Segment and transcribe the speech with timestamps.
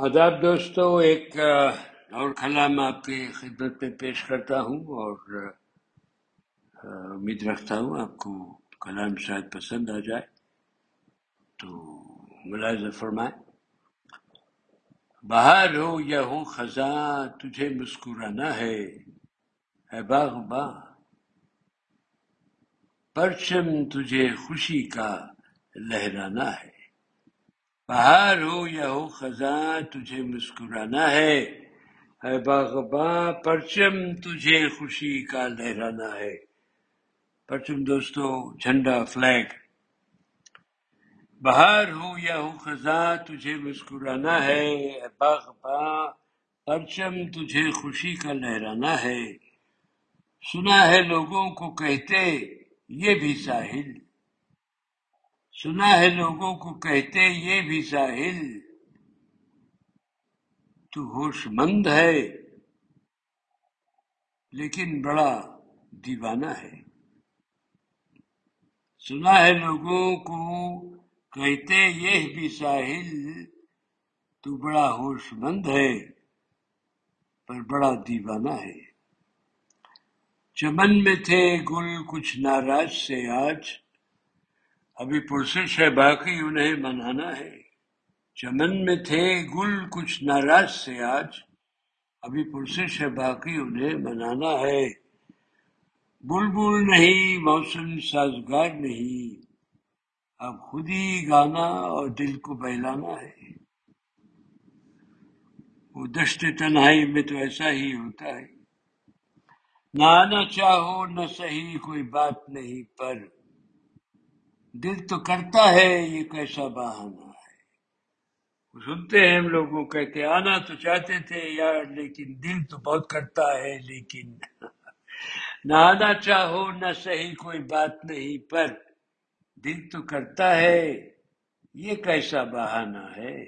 [0.00, 1.36] آداب دوستو، ایک
[2.12, 5.52] اور کلام آپ کی خدمت میں پیش کرتا ہوں اور
[6.84, 10.22] امید رکھتا ہوں آپ کو کلام شاید پسند آ جائے۔
[11.58, 11.68] تو
[12.44, 13.42] ملاحظہ فرمائیں۔
[15.26, 18.82] باہر ہو یا ہو خزاں، تجھے مسکرانا ہے۔
[19.92, 20.80] اے باغ باں
[23.14, 25.26] پرچم تجھے خوشی کا
[25.76, 26.83] لہرانا ہے۔
[27.88, 31.38] بہار ہو یا ہو خزاں، تجھے مسکرانا ہے۔
[32.24, 36.36] اے باغباں، پرچم تجھے خوشی کا لہرانا ہے۔
[37.48, 39.44] پرچم دوستو، جھنڈا فلیگ۔
[41.42, 46.12] بہار ہو یا ہو خزاں، تجھے مسکرانا ہے۔ اے باغباں،
[46.66, 49.32] پرچم تجھے خوشی کا لہرانا ہے۔
[50.52, 52.38] سنا ہے لوگوں کو کہتے،
[52.88, 54.03] یہ بھی ساحل۔
[55.64, 58.60] سنا ہے لوگوں کو، کہتے یہ بھی ساحل
[60.92, 62.28] تو ہوش مند ہے،
[64.52, 65.58] لیکن بڑا
[65.90, 66.82] دیوانہ ہے۔
[69.08, 70.90] سنا ہے لوگوں کو،
[71.30, 73.44] کہتے یہ بھی ساحل
[74.42, 76.06] تو بڑا ہوش مند ہے،
[77.46, 78.80] پر بڑا دیوانہ ہے۔
[80.54, 83.83] چمن میں تھے گل، کچھ ناراض سے آج
[84.94, 87.62] ابھی پرسش ہے باقی انہیں منانا ہے۔
[88.34, 91.28] چمن میں تھے گل کچھ ناراض سے آج،
[92.22, 95.04] ابھی پرسش ہے باقی انہیں منانا ہے۔
[96.20, 99.52] بلبل نہیں، موسم سازگار نہیں۔
[100.38, 103.34] اب خود ہی گانا اور دل کو بہلانا ہے۔
[105.94, 108.46] وہ دشت تنہائی میں تو ایسا ہی ہوتا ہے۔
[109.94, 113.14] نہ آنا چاہو، نہ صحیح، کوئی بات نہیں، پر
[114.74, 117.44] دل تو کرتا ہے یہ کیسا بہانا ہے۔
[118.84, 123.42] سنتے ہیں ہم لوگوں کہتے آنا تو چاہتے تھے یار، لیکن دل تو بہت کرتا
[123.42, 124.38] ہے، لیکن
[125.64, 128.66] نہ آنا چاہو، نہ صحیح، کوئی بات نہیں، پر
[129.64, 131.10] دل تو کرتا ہے،
[131.74, 133.44] یہ کیسا بہانا ہے۔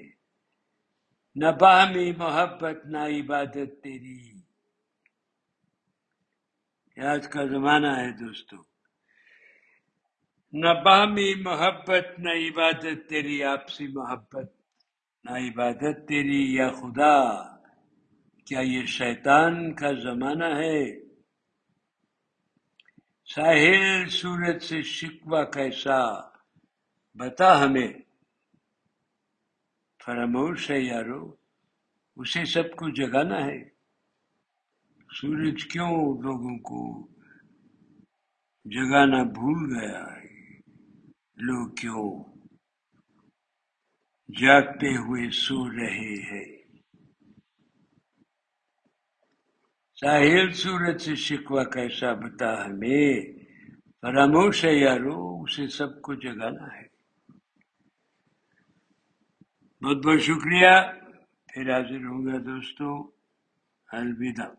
[1.35, 4.31] نہ باہمی محبت، نہ عبادت تیری۔
[7.07, 8.76] آج کا زمانہ ہے دوستو۔
[10.53, 14.49] نہ بامی محبت نہ عبادت تیری آپسی محبت
[15.25, 17.17] نہ عبادت تیری یا خدا
[18.47, 20.79] کیا یہ شیطان کا زمانہ ہے
[23.27, 25.99] ساحل سورت سے شکوہ کیسا
[27.17, 27.91] بتا ہمیں
[30.01, 31.23] فراموش ہے یارو
[32.17, 33.59] اسے سب کو جگانا ہے
[35.09, 35.91] سورج کیوں
[36.23, 36.83] لوگوں کو
[38.65, 40.16] جگانا بھول گیا ہے
[41.39, 42.23] لوگ کیوں
[44.41, 46.63] جاگتے ہوئے سو رہے ہیں۔
[50.01, 53.21] ساحل سورج سے شکوا کیسا بتا ہمیں؟
[54.01, 56.87] فراموش ہے یارو، اسے سب کو جگانا ہے۔
[59.83, 60.69] بہت بہت شکریہ۔
[61.47, 63.11] پھر حاضر ہوں گا دوستوں
[63.91, 64.53] الوداع۔